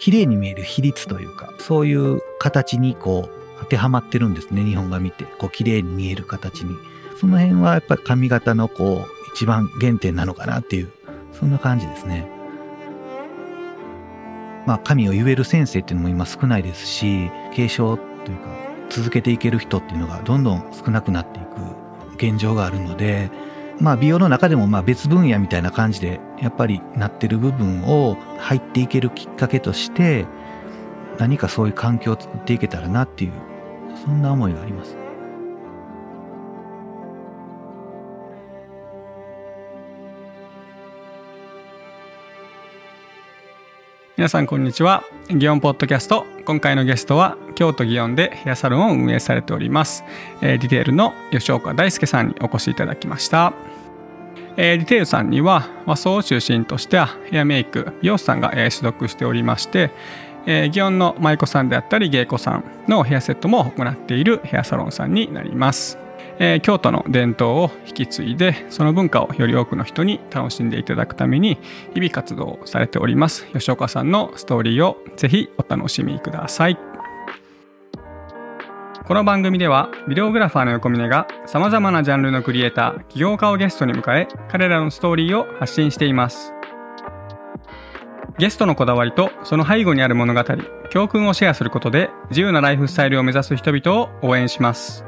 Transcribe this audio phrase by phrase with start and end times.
[0.00, 5.24] 綺麗に見える比率というか、そういう形にこう、当てはまってるんですね、日本が見て。
[5.38, 6.74] こう、綺麗に見える形に。
[7.20, 10.90] その辺はやっぱり髪型のこう、一番原点なのかなっていう、
[11.38, 12.26] そんな感じですね。
[14.66, 18.44] まあ、神を言える先生っていうのも今少ないですし、継承というか、
[18.88, 23.30] 続けていける人っていうのがどんどん少なくなっていく現状があるので、
[23.80, 30.26] まあ、美容の中でもまあ別分野みたいな感じでやっぱりなってる部分を入っていけるきっかけとして
[31.18, 33.32] 何かそういう環境を作っていけたらなっていう
[34.04, 34.96] そんな思いがあります。
[44.16, 45.02] 皆さんこんにちは。
[45.30, 46.26] 祇園ポッドキャスト。
[46.44, 50.04] 今回のゲストは京都祇園でヘアサロンを運営されております。
[50.42, 53.54] えー、 DTEEL の吉岡大輔さんにお越しいただきました。
[54.62, 59.90] えー、 DTEEL さんには和装を中心としてヘアメイク、美容師さんが、えー、所属しておりまして、
[60.44, 65.98] えー、祇園の舞妓さんであったり芸妓さんのヘアセットも行っているヘアサロンさんになります。
[66.38, 71.58] えー、京都の伝統を引き継いでその文化をより多くの人に楽しんでいただくために
[71.92, 76.89] 日々活動されております吉岡さんのストーリーをぜひお楽しみください
[79.10, 86.54] この番組ではビデオグラファーの横峯がさまざまなジャンルのクリエイター起業家をゲストに迎え彼らのストーリーを発信しています。
[88.38, 90.44] ゲストのこだわりとその背後にある物語
[90.90, 95.04] 教訓をシェアすることで自由なライフスタイルを目指す人々を応援します。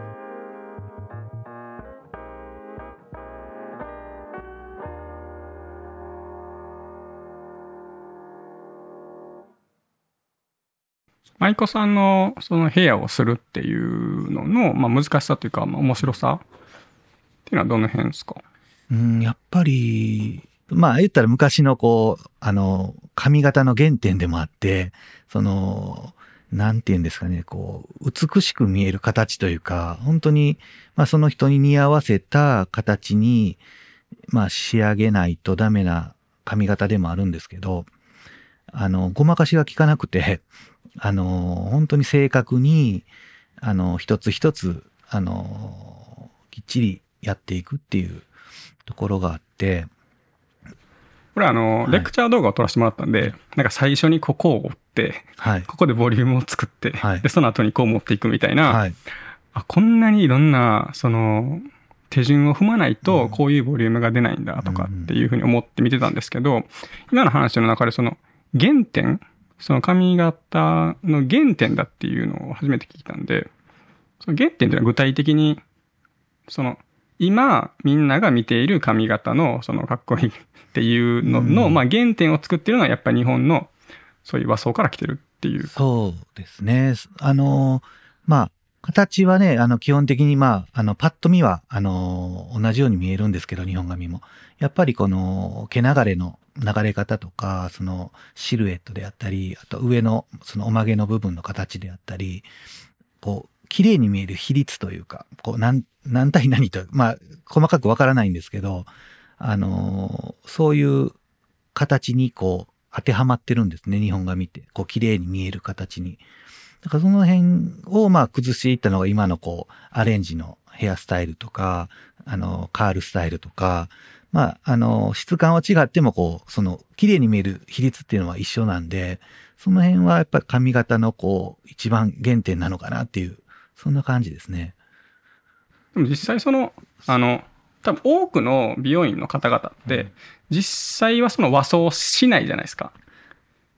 [11.39, 16.47] 舞妓さんのそのヘアをするっていうのの、まあ、難しさというか、まあ、面白さっ
[17.45, 18.37] ていうのはどの辺ですか？
[18.91, 24.93] うん、やっぱり、まあ言ったら昔のこう、あの、髪型の原点でもあって、
[25.28, 26.15] その、
[26.53, 30.59] なんて言うんですかね、こう、美しく見える形というか、本当に、
[30.95, 33.56] まあその人に似合わせた形に、
[34.28, 37.87] まあ仕上げないとダメな髪型でもあるんですけど、
[38.71, 40.41] あの、ごまかしが効かなくて、
[40.98, 43.04] あの、本当に正確に、
[43.60, 48.22] あの、一つ一つ、あの、きっちりやっていくっていう
[48.84, 49.86] ところがあって、
[51.34, 58.94] これあの、はい、レクチャー動画を撮らせてもらったんで、なんか最初にここを折って、はい、ここでボリュームを作って、はい、で、その後にこう持っていくみたいな、はい、
[59.54, 61.60] あこんなにいろんな、その、
[62.10, 66.64] 手順を踏まないと、こういうボリュームが出ないんだとかっていうふうに思って見てたんですけど、
[67.10, 68.19] 今の話の中でその、
[68.59, 69.19] 原点
[69.62, 73.49] その髪型の原点だっていうのを初めて聞いたんで、
[74.19, 75.61] その原点っていうのは具体的に、
[76.49, 76.78] その、
[77.21, 80.33] 今、みんなが見ている髪型の、その、かっこいいっ
[80.72, 83.69] ていうのの、うん、まあ、原点を作ってるのは、やっぱり日本の、
[84.25, 85.69] そういう和装から来てるっていう。
[85.69, 86.95] そうですね。
[87.21, 87.83] あの、
[88.27, 94.22] まあ、形はね、あの、基本的に、まあ、あの、パッと見は、あの、同じように見えるんですけど、日本髪も。
[94.59, 102.43] やっぱりこの、毛流れの流れ方とか、そのシルエットであったり、あと上のそのおまげの部分の形であったり、
[103.21, 108.85] こう、綺麗に見える比率というか、こう、何、何対何と、まあ、細かくわからないんですけど、
[109.45, 111.11] あのそういう
[111.75, 114.65] 形にこう、当てはまってるんですね、日本が見て。
[114.75, 116.19] こう、綺麗に見える形に。
[116.83, 121.89] だからその辺をまあ崩していったのが今のこう、アレンジのヘアスタイルとか、
[122.25, 123.89] あの、カールスタイルとか、
[124.32, 129.20] まあ、あの、質感は違っても、こう、その、綺麗に見える比率っていうのは一緒なんで、
[129.59, 133.38] その辺はやっぱり髪型の、こう、一番原点なのかなっていう、
[133.76, 134.75] そんな感じですね。
[135.94, 136.72] でも実際その、
[137.06, 137.42] あの、
[137.82, 140.12] 多分多くの美容院の方々って、
[140.50, 142.92] 実際はその和装しないじゃないですか。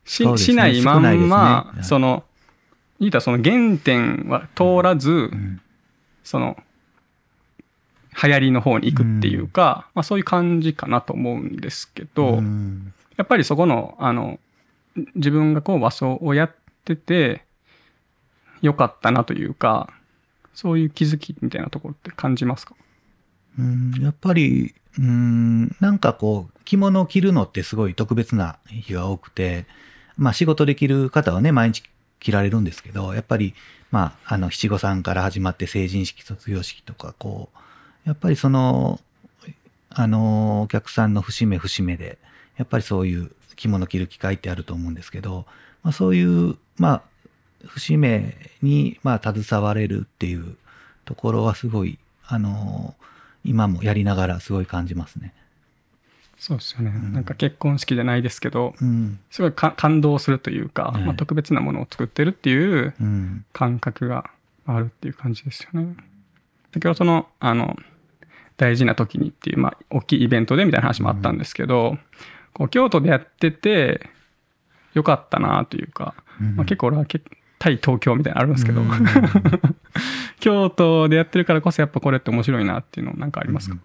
[0.04, 2.24] しね、しないまんま、ね、その、
[3.00, 5.60] 言いたらその原点は通らず、うん、
[6.22, 6.56] その、
[8.24, 12.42] 流行りの方に行くっていうか、まあそういう感じかなと思うんですけど、
[13.16, 14.40] やっぱりそこの、あの、
[15.14, 16.54] 自分がこう和装をやっ
[16.84, 17.44] てて、
[18.62, 19.92] 良かったなというか、
[20.54, 22.74] そういう気づきみたいなところって感じますか？
[23.58, 23.92] うん。
[24.00, 29.66] やっぱり、うん、なんかこう、着物を着るのってすごい特別な日が多くて、
[30.16, 31.82] まあ仕事できる方はね、毎日
[32.20, 33.54] 着られるんですけど、やっぱり、
[33.90, 37.58] まあ、あの、七五三から始まって成人式、卒業式とか、こう、
[38.04, 39.00] やっぱりその、
[39.90, 42.18] あの、お客さんの節目節目で、
[42.56, 45.46] やっぱりそういう着物着る機会ってあると思うんですけど、
[45.82, 47.02] まあ、そういう、まあ、
[47.66, 50.56] 節目に、まあ、携われるっていう
[51.04, 52.94] ところはすごい、あの、
[53.44, 55.32] 今もやりながらすごい感じますね。
[56.36, 62.92] そうですよね、うん、なんか結婚式じゃないですけど、うん、すごい感動するというか、まあ、特別なものを作ってるっていう
[63.54, 64.30] 感覚が
[64.66, 65.96] あるっていう感じですよね。
[66.72, 67.78] だけどその、あの、
[68.56, 71.98] 大事な時にっていう、まあ、大きいイベントでみたいな話もあったんですけど、
[72.52, 74.08] こう京都でやってて、
[74.94, 76.14] よかったなというか、
[76.54, 77.06] まあ、結構俺は
[77.58, 78.82] 対東京みたいなのあるんですけど、
[80.40, 83.76] 京都でやってるからこそやっぱこれって面白いなっていうのなんかありますか、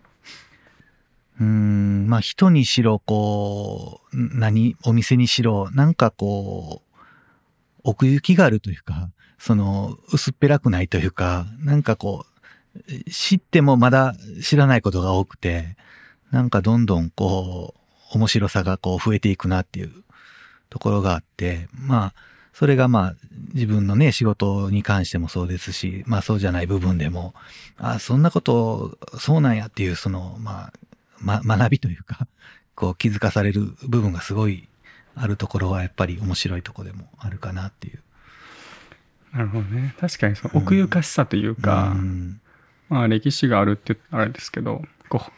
[1.39, 7.00] うん、まあ人にしろ、こう、何、お店にしろ、なんかこう、
[7.83, 12.28] 奥行きがあるというか、その、薄っぺらくないというか、なんかこう、
[13.12, 15.75] 知ってもまだ知らないことが多くて、
[16.31, 19.92] なんかどんどんこう、面白さがこう増えていくなっていう
[20.69, 22.13] ところがあって、まあ、
[22.54, 23.16] それがまあ
[23.54, 27.33] 自分のね仕事に関してもそうですし、まあそうじゃない部分でも、
[27.77, 30.74] あそんなことそうなんやっていうそのまあ
[31.21, 32.27] ま、学びというか、
[32.75, 34.68] こう気づかされる部分がすごい
[35.16, 38.00] あるところはやっぱり面白いとこでもあるかなっていう。
[39.33, 39.95] なるほどね。
[40.00, 42.42] 確かにその奥ゆかしさというか、うん、
[42.89, 45.31] まあ歴史があるってあれですけど、こう、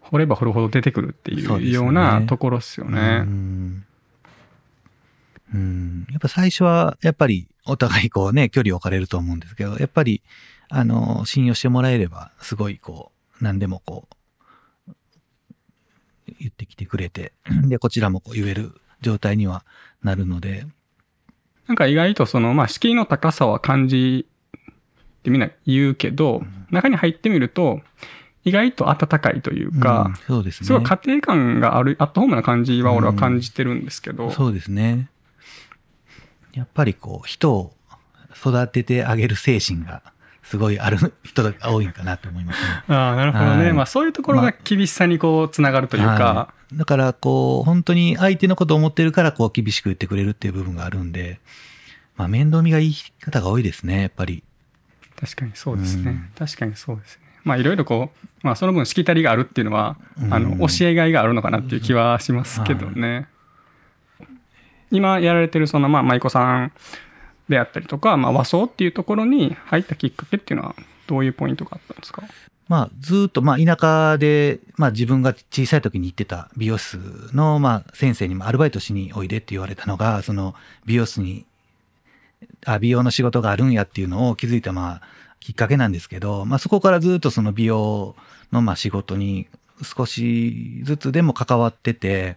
[0.00, 3.22] 掘れば掘るほど出てくるっていうようなところですよね。
[3.22, 3.84] うん
[5.54, 10.22] うん、やっぱ最初は、やっぱりお互いこうね、距離を置かれると思うんですけど、やっぱり、
[10.68, 14.92] あの、信用してもらえれば、すごいこう、何でもこう、
[16.38, 17.32] 言ってきてくれて、
[17.66, 19.64] で、こちらもこう言える状態には
[20.02, 20.66] なるので。
[21.66, 24.26] なんか意外とその、まあ、敷居の高さは感じ
[25.18, 27.80] ってみんな言うけど、うん、中に入ってみると、
[28.44, 30.66] 意外と温かいというか、うん、そうですね。
[30.66, 34.26] すごい家庭感がある、アットホームな感じは俺は感じてるんですけど。
[34.26, 35.10] うん、そうですね。
[36.54, 37.72] やっぱりこう、人を
[38.34, 40.02] 育ててあげる精神が
[40.42, 42.68] すごいある 人が多いんかなと思いますね。
[42.96, 43.64] ああ、なるほどね。
[43.64, 51.40] はい、まあそういうところが厳しさにこう、つながるというか、はい、だからこう、本当に相手のことを思ってるからこう、厳しく言ってくれるっていう部分があるんで、
[52.16, 54.42] まあ面倒見がいい方が多いですね、やっぱり。
[55.20, 56.10] 確かにそうですね。
[56.10, 57.22] うん、確かにそうですね。
[57.44, 63.28] まあいろいろこう、まあその分しきたりがあるっていうのは、うん、あの、教えがいがあるのかなっていう気はしますけどね。
[64.18, 64.28] はい、
[64.90, 66.72] 今やられてるその、まあ舞妓さん
[67.48, 70.74] であったりとか、まあ、和装っていうところに入ったきっかけっていうのは
[71.06, 72.22] どういうポイントがあったんですか？
[72.68, 76.98] まあ、ずっと、まあ、田舎で、まあ、自分が小さい時に行ってた美容室
[77.32, 80.54] の、まあ、先生にもアルバイトしにおいでって言われたのが、その、
[80.84, 81.46] 美容室に、
[82.64, 85.02] あ、美容の仕事があるんやっていうのを気づいた、まあ、
[85.40, 88.16] きっかけなんですけど、まあ、そこからずっとその美容
[88.52, 89.48] の、まあ、仕事に
[89.82, 92.36] 少しずつでも関わってて、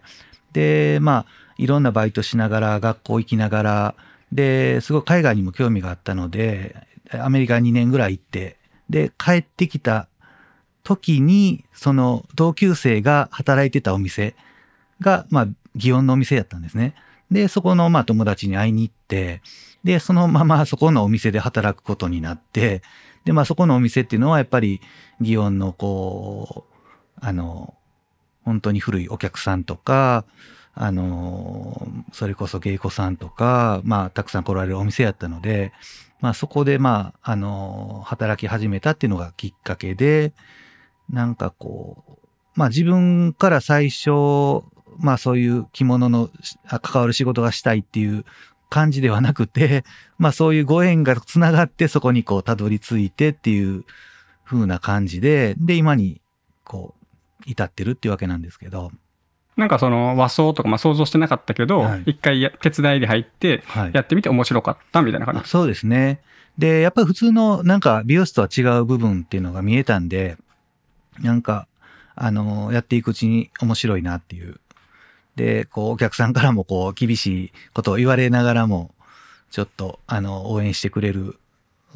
[0.52, 1.26] で、まあ、
[1.58, 3.94] いろんなバイトしながら、学校行きながら、
[4.32, 6.76] で、すごい海外にも興味があったので、
[7.12, 8.56] アメリカ2年ぐらい行って、
[8.88, 10.08] で、帰ってきた
[10.82, 14.34] 時に、その同級生が働いてたお店
[15.00, 15.46] が、まあ、
[15.76, 16.94] 祇園のお店やったんですね。
[17.32, 19.42] で、そこの、まあ、友達に会いに行って、
[19.84, 22.82] で、そのままそこのお店で働くことになって、
[23.24, 24.80] で、まあ、そこのお店っていうのは、やっぱり、
[25.20, 27.74] 祇園の、こう、あの、
[28.44, 30.24] 本当に古いお客さんとか、
[30.74, 35.72] あの、それこそ芸妓さんとか、まあ、たくさん来られるお店やったので、
[36.20, 40.32] まあ、そこで、まあ、あの、働き始めたっていうのがきっかけで、
[41.10, 44.62] なんかこう、まあ、自分から最初、
[44.98, 46.30] まあ、そういう着物の
[46.82, 48.24] 関わる仕事がしたいっていう
[48.70, 49.84] 感じではなくて、
[50.18, 53.84] まあ、そういうご縁がつながってそこにこう、たどり着いてっていう
[54.44, 56.20] 風な感じで、で、今に、
[56.64, 57.04] こう、
[57.46, 58.92] 至ってるっていうわけなんですけど、
[59.56, 63.62] なんかその和装とかまあ想像してなかったけど、はい、一回手伝いで入って、
[63.92, 66.20] やってみて面白かったみたいな感じ、はい、そうですね。
[66.56, 70.36] で、やっぱり普通のなんか美容室とは違う部分っていうのが見えたんで、
[71.20, 71.66] なんか、
[72.14, 74.60] あの、やっていくうちに面白いなっていう。
[75.36, 78.94] で、こう、お客さんからもこう、厳しいことを言われながらも、
[79.50, 81.38] ちょっと、あの、応援してくれる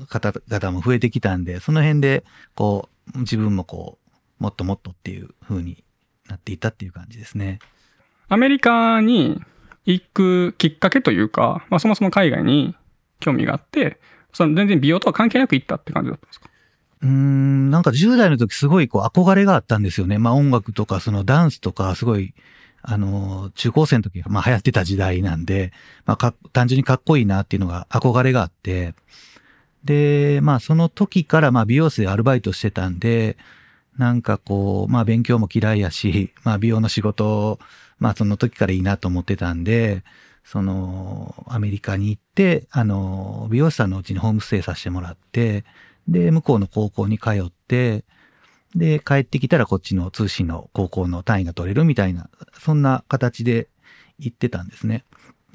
[0.08, 2.24] 方々も増えてきたんで、その辺で、
[2.54, 3.98] こう、自分もこ
[4.40, 5.82] う、もっともっとっていう風に
[6.28, 7.58] なっていたっていう感じですね。
[8.28, 9.40] アメリカに
[9.84, 12.74] 行くきっかけというか、まあそもそも海外に
[13.20, 14.00] 興味があって、
[14.32, 16.50] その全然美容とは関係なく行ったって感じだったんですか？
[17.02, 20.18] うん、なんか10代の時すごいこう憧れがあったんですよね。
[20.18, 22.34] まあ音楽とかそのダンスとかすごい、
[22.88, 25.72] あの、中高生の時まあ流行ってた時代なんで、
[26.04, 28.94] まあか単純にかっこいいなっていうのが憧れがあって、
[29.84, 33.36] で、まあその時からまあ美容室でアルバイトしてたんで、
[33.98, 37.58] なんかこう、まあ勉強も嫌いやし、まあ美容の仕事、
[37.98, 40.04] まあその時からいいなと思ってたんで、
[40.44, 45.64] その、アメリカに行って、あの、美容師さんのうちにホームステイさせてもらって、
[46.06, 48.04] で、向こうの高校に通って、
[48.76, 52.28] で、帰ってきたらこっちの通信の高校の単位が取れるみたいな、
[52.60, 53.68] そんな形で
[54.18, 55.04] 行ってたんですね。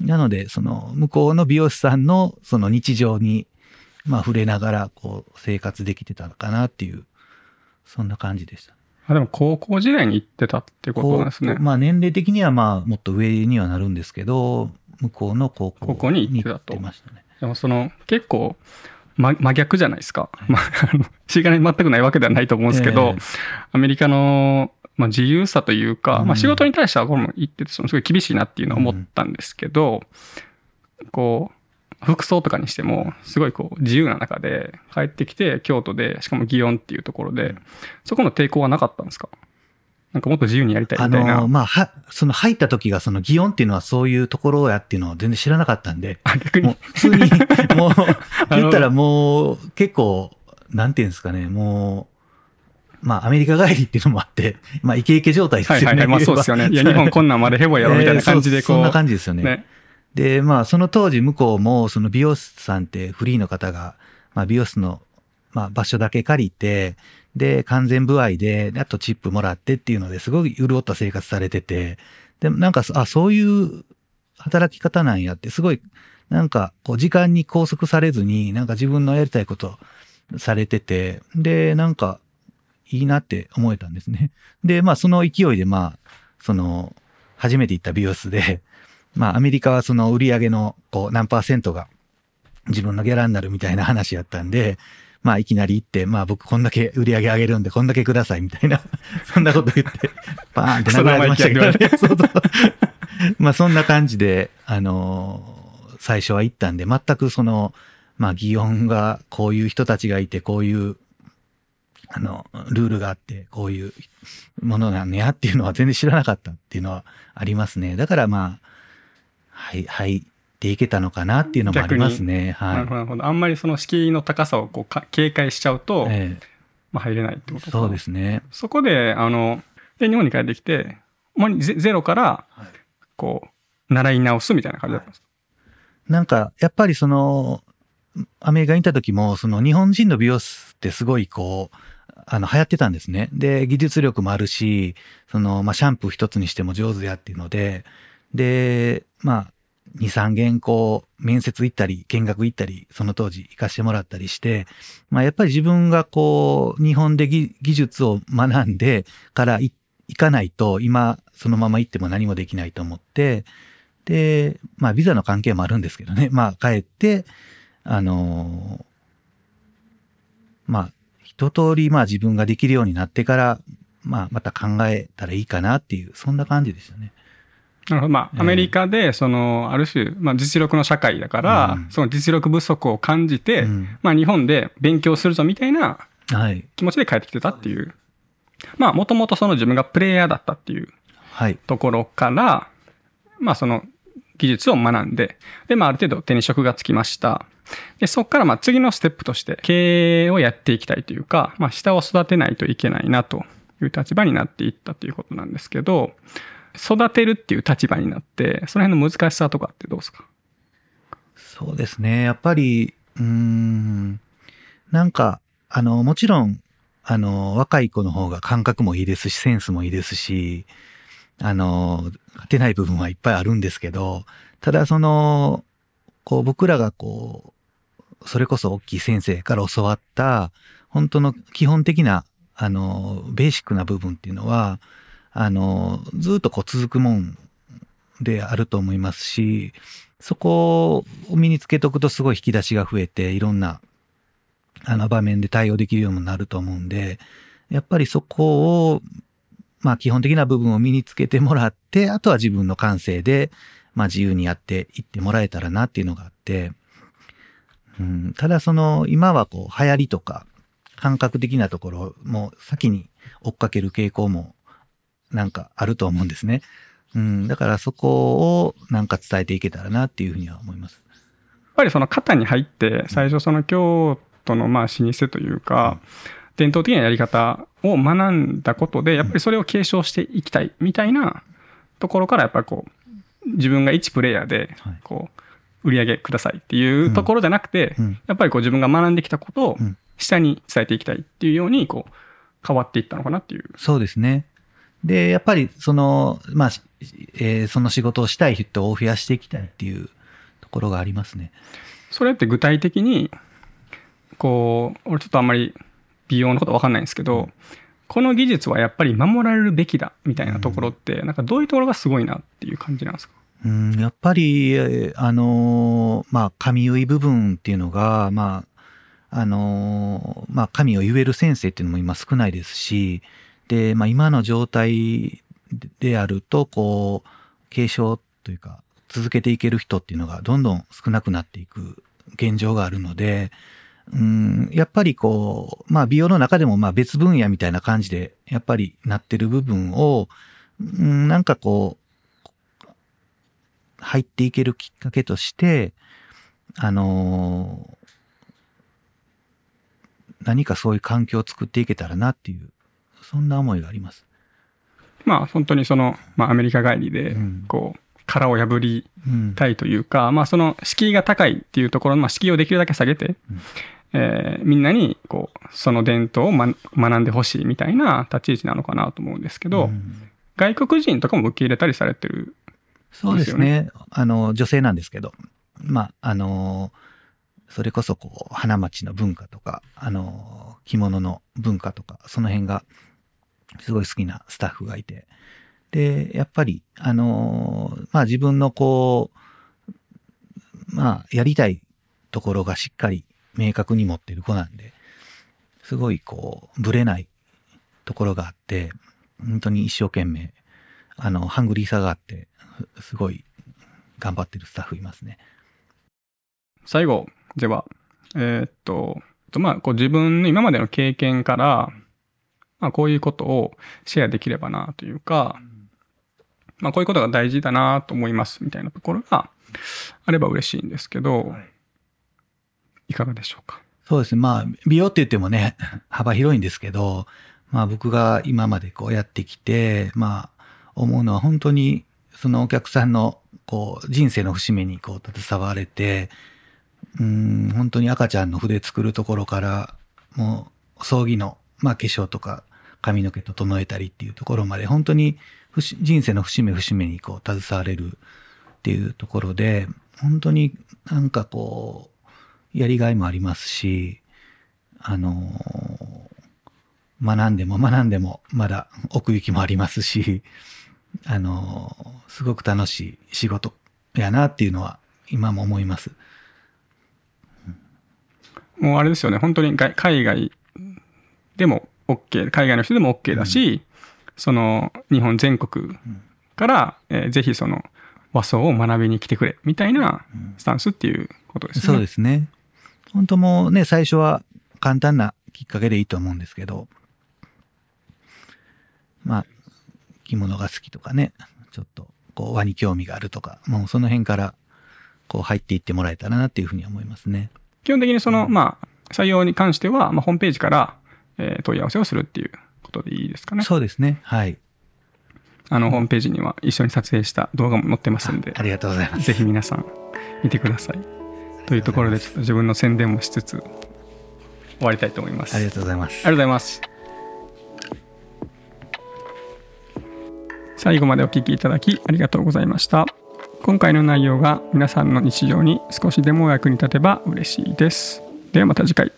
[0.00, 3.46] なので、その、向こうの美容師さんのその日常に、
[4.04, 7.04] まあ触れながら、こう、生活できてたのかなっていう、
[7.84, 8.74] そんな感じでした。
[9.06, 11.56] あでも高校時代に行ってたってことなんですね。
[11.58, 16.78] まあ年齢的にはまあもっと上にはなるんですけど、向こうの高校に行って。
[16.78, 17.24] ましたね。
[17.40, 18.56] でもその結構、
[19.16, 20.30] ま、真逆じゃないですか。
[20.48, 20.62] まあ、
[21.26, 23.18] しがない全くないわけではないと思うんですけど、えー、
[23.72, 30.02] アメリカの、まあ、自由さというか、うん、まあ仕事に対してはこの言ってて、すごい厳しいなっていうのは思ったんですけど、
[31.00, 37.54] うん、こう、服装とかにしても、すごいこう、自由な中で帰ってきて、京都で、しかも祇園っていうところで、
[38.04, 39.28] そこの抵抗はなかったんですか？
[40.12, 41.38] なんかもっと自由にやりたいみたいな。
[41.38, 46.66] あのー、まあ、は、その入った時が、その祇園っていうのはそういうところやっていうのを全然知らなかったんで、あ、逆に。
[46.66, 47.16] もう普通に、
[47.76, 47.94] もう、
[48.50, 50.30] 言ったらもう、結構、
[50.70, 52.08] なんていうんですかね、も
[53.02, 55.86] う、まあ、アメリカ帰りっていうのもあって、まあ、イケイケ状態ですよね。
[55.86, 56.68] はいはい、まあそうですよね。
[56.72, 58.76] いや、日本こんなんまでヘボやろみたいな感じでこう。
[58.76, 59.42] えー、そんな感じですよね。
[59.42, 59.66] ね
[60.14, 63.96] で、まあ、その当時向こうも、その美容師さんってフリーの方が、
[64.34, 65.02] まあ、美容室の、
[65.52, 66.96] まあ、場所だけ借りて、
[67.36, 71.98] で、完全部合で、あとチップもらってっていうのですごい潤った生活されてて、
[72.40, 73.84] でも、なんか、あ、そういう
[74.38, 75.80] 働き方なんやって、すごい、
[76.28, 79.78] なんか、こう、時間に拘束されずに、なんか自分のやりたいこと
[80.38, 82.18] されてて、で、なんか、
[82.90, 84.30] いいなって思えたんですね。
[84.64, 85.98] で、まあ、その勢いで、まあ、
[86.40, 86.94] その、
[87.36, 88.62] 初めて行った美容室で、
[89.16, 91.88] まあアメリカはその売り上げのこう何パーセントが
[92.68, 94.78] 自分のギャラになるみたいな話やったんで、
[95.22, 98.80] まあいきなり行って、まあ僕こんだけ売り上げ上げるんでこんだけくださいみたいな、
[99.32, 100.10] そんなこと言って、
[100.54, 101.88] バーンって流れましたけどね。
[101.96, 102.18] そうそう
[103.38, 107.72] まあそんな感じで、あのー、最初は行ったんで、全くその、
[108.18, 110.96] まあ祇園がこういう人たちがいて、こういう
[112.14, 113.92] あの、ルールがあって、こういう
[114.60, 117.96] ものなんやっていうのは全然知らなかったっていうのはありますね。
[117.96, 118.68] だからまあ、
[119.50, 120.26] はい、入
[120.62, 122.52] っていけたのかなっていうのもありますね。
[122.52, 122.76] はい。
[122.86, 123.26] なるほど。
[123.26, 126.46] あんまりその敷居の高さをこう警戒しちゃうと、ええ、
[126.92, 128.42] まあ入れないってことそうですね。
[128.52, 129.60] そこで、あの、
[129.98, 130.98] で、日本に帰ってきて、
[131.34, 132.44] もうゼロから、
[133.16, 133.48] こ
[133.90, 135.30] う、習い直すみたいな感じだったんですか、は
[136.10, 137.64] い、なんか、やっぱりその、
[138.38, 141.76] アメリカにいた時も、その日本人の美容室ってすごいこう、
[142.24, 143.30] あの、流行ってたんですね。
[143.32, 144.94] で、技術力もあるし、
[145.28, 147.84] その、まあ、シャンプー一つにしても上手やっていうので、
[148.32, 149.51] で、まあ、
[149.98, 154.66] 2、3件こう、面接行ったり、見学行ったり、その当時行かしてもらったりして、
[155.10, 159.72] まあやっぱり自分がこう、日本で技術を学んでから行
[160.16, 163.44] かないと、今そのまま行っても何もできないと思って、
[164.04, 167.24] で、まあビザの関係もあるんですけどね、まあ帰って、
[167.84, 168.84] あの
[170.66, 173.60] まあ一通りまあ自分ができるようになってから、
[174.04, 177.12] まあまた考えたらいいかなっていう、そんな感じでしたね。
[177.88, 178.08] なるほど。
[178.12, 183.66] まあ、アメリカで、その、ある種、まあ、実力の社会だから、その実力不足を感じて、
[184.02, 185.98] まあ、日本で勉強するぞみたいな
[186.76, 187.94] 気持ちで帰ってきてたっていう。
[188.78, 190.88] まあ、もともとその自分がプレイヤーだったっていう
[191.66, 192.68] ところから、
[193.40, 193.82] まあ、その
[194.38, 197.46] 技術を学んで、で、まあ、ある程度手に職がつきました。
[197.98, 203.44] で、そこからまあ次のステップとして経営をやっていきたいというか、まあ下を育てないといけないなと
[203.80, 206.12] いう立場になっていったということなんですけど、
[206.76, 210.24] 育てるっていう立場になって、その辺の難しさとかってどうですか？
[211.36, 212.22] そうですね。
[212.22, 214.20] やっぱり、うん、
[214.90, 216.60] なんか、あの、もちろん、
[217.04, 220.66] あの、若い子の方が感覚もいいですし、センスもいいですし、
[221.40, 224.24] あの、勝てない部分はいっぱいあるんですけど、
[224.60, 225.64] ただその、
[226.24, 227.52] こう僕らがこ
[228.22, 230.52] う、それこそ大きい先生から教わった、
[230.88, 232.24] 本当の基本的な、
[232.54, 234.78] あの、ベーシックな部分っていうのは、
[235.32, 237.38] あの、ずっとこう続くもん
[238.20, 239.72] であると思いますし、
[240.20, 243.80] そこを身につけとくとすごい引き出しが増えて、いろんな、
[244.84, 247.18] あの場面で対応できるようになると思うんで、
[247.70, 249.02] やっぱりそこを、
[249.80, 253.50] まあ基本的な部分を身につけてもらって、あとは自分の感性で、
[253.94, 256.72] まあ自由にやっていってもらえたらなっていうのがあって、
[257.98, 260.46] うん、ただその、今はこう流行りとか、
[260.96, 263.08] 感覚的なところも先に
[263.40, 264.54] 追っかける傾向も
[265.32, 266.62] なんかあると思うんですね。
[267.14, 271.02] うん、だからそこをなんか伝えていけたらなっていうふうには思います。
[271.06, 275.98] やっぱりその型に入って、最初その京都のまあ老舗というか、
[276.56, 281.42] 伝統的なやり方を学んだことで、やっぱりそれを継承していきたいみたいな
[281.98, 285.42] ところから、やっぱりこう、自分が一プレイヤーで、こう、
[285.88, 287.96] 売り上げくださいっていうところじゃなくて、
[288.26, 289.78] やっぱりこう自分が学んできたことを
[290.16, 292.12] 下に伝えていきたいっていうように、こう、
[292.64, 293.64] 変わっていったのかなっていう。
[293.76, 294.46] そうですね。
[295.04, 296.70] で、やっぱりその、まあ、
[297.34, 300.08] えー、その仕事をしたい人を増やしていきたいっていう
[300.60, 301.50] ところがありますね。
[302.10, 303.30] それって具体的に、
[304.38, 305.74] こう、俺ちょっとあんまり
[306.28, 307.50] 美容のことわかんないんですけど、
[308.06, 313.34] この技術はやっぱり守られるべきだみたいなところって、なんかどういうところがすごいなっていう感じなんですか？
[313.64, 318.64] うん、やっぱり、あの、まあ、髪結い部分っていうのが、ま
[319.30, 323.22] あ、あの、まあ、髪を言える先生っていうのも今少ないですし、
[323.72, 325.42] で、まあ、今の状態
[325.98, 327.28] であると、こう、
[327.70, 332.02] 継承というか、続けていける人っていうのがどんどん少なくなっていく
[332.34, 333.50] 現状があるので、
[334.12, 340.28] うん、やっぱりこう、まあ美容の中でもまあ別分野みたいな感じで、やっぱりなってる部分を、
[340.78, 341.96] うん、なんかこ
[342.84, 342.88] う、
[344.00, 345.94] 入っていけるきっかけとして、
[346.76, 352.68] あのー、何かそういう環境を作っていけたらなっていう、
[353.32, 354.26] そんな思いがあります。
[355.24, 357.34] まあ本当にその、まあアメリカ帰りで、
[357.66, 359.08] こう、殻を破り
[359.56, 363.60] たいというか、うん、まあその敷居が高いっていうところの、まあ敷居をできるだけ下げて、うん、
[364.12, 372.74] えー、みんなにこう、その伝統を、ま、学んでほしいみたいな立ち位置なのかなと思うんですけど、うん、外国人とかも受け入れたりされてる、ね、
[373.10, 373.88] そうですね。
[374.10, 375.32] あの、女性なんですけど、
[375.80, 376.92] まあ、あの、
[377.68, 382.84] それこそこう、花街の文化とか、あの、着物の文化とか、その辺が
[383.80, 385.26] すごい好きなスタッフがいて、
[385.90, 389.30] で、やっぱり、あのまあ自分のこ
[389.88, 389.92] う、
[390.94, 391.82] まあやりたい
[392.30, 393.24] ところがしっかり
[393.54, 394.92] 明確に持ってる子なんで、
[395.82, 397.28] すごいこう、ぶれない
[398.04, 398.92] ところがあって、
[399.38, 400.54] 本当に一生懸命、
[401.16, 402.48] あの、ハングリーさがあって、
[403.00, 403.44] すごい
[404.18, 405.38] 頑張ってるスタッフいますね。
[406.86, 407.26] 最後
[407.56, 407.84] では、
[408.34, 409.20] えー、っと、
[409.58, 411.90] まあ、こう自分の今までの経験から、
[412.82, 413.72] まあ、こういうことを
[414.04, 415.56] シェアできればなというか、
[416.78, 419.48] まあこういうことが大事だなと思いますみたいなところが
[420.24, 421.54] あれば嬉しいんですけど、
[423.06, 423.80] いかがでしょうか？
[424.04, 424.40] そうですね。
[424.40, 425.76] まあ美容って言ってもね、
[426.08, 427.26] 幅広いんですけど、
[427.70, 430.64] まあ僕が今までこうやってきて、まあ
[430.96, 436.30] 思うのは本当にそのお客さんのこう人生の節目にこう携われて、
[437.20, 439.94] うん、本当に赤ちゃんの筆作るところから、
[440.34, 442.64] もう葬儀の、まあ化粧とか
[443.02, 445.36] 髪の毛整えたりっていうところまで、本当に
[446.00, 449.88] 人生の節目節目にこう携われるっていうところで、
[450.20, 450.74] 本当に
[451.10, 452.10] なんかこ
[452.74, 454.20] う、やりがいもありますし、
[454.98, 455.52] あの
[457.22, 460.42] 学んでも学んでもまだ奥行きもありますし、
[461.26, 461.94] あの
[462.28, 463.74] すごく楽しい仕事
[464.14, 466.12] やなっていうのは今も思います。
[468.78, 470.52] もうあれですよね、本当に海外
[471.56, 473.82] でも OK、海外の人でも OK だし、
[474.36, 475.96] その日本全国
[476.56, 477.84] から、えー、ぜひその
[478.32, 480.24] 和装を学びに来てくれみたいな
[480.58, 481.84] スタンスっていうことですね。
[481.84, 482.48] そうですね。
[483.12, 484.42] 本当もうね、最初は
[484.80, 486.88] 簡単なきっかけでいいと思うんですけど、
[489.24, 489.46] まあ、
[490.24, 491.32] 着物が好きとかね、
[491.70, 494.54] ちょっとこう和に興味があるとか、もうその辺から
[495.28, 497.50] こう入っていってもらえたらなっていうふうに思いますね。
[497.84, 500.96] 基本的にその、まあ、採用に関しては、まあ、ホームページから、
[501.42, 502.52] えー、問い合わせをするっていう
[502.82, 503.64] ことでいいですかね。
[503.64, 504.20] そうですね。
[504.22, 504.56] はい。
[505.68, 508.52] あの、ホームページには一緒に撮影した動画も載ってますんで。
[508.56, 509.22] ありがとうございます。
[509.26, 509.84] ぜひ皆さん
[510.44, 510.98] 見てください。
[511.66, 513.58] というところで、ちょっと自分の宣伝もしつつ、
[514.78, 515.56] 終わりたいと思います。
[515.56, 516.12] ありがとうございます。
[516.12, 516.80] ありがとうございます。
[520.76, 523.06] 最後までお聞きいただきありがとうございました。
[523.62, 528.20] 今回の内容が皆さんの日常に少しでも役に立てば嬉しいです。
[528.52, 529.12] ではまた次回。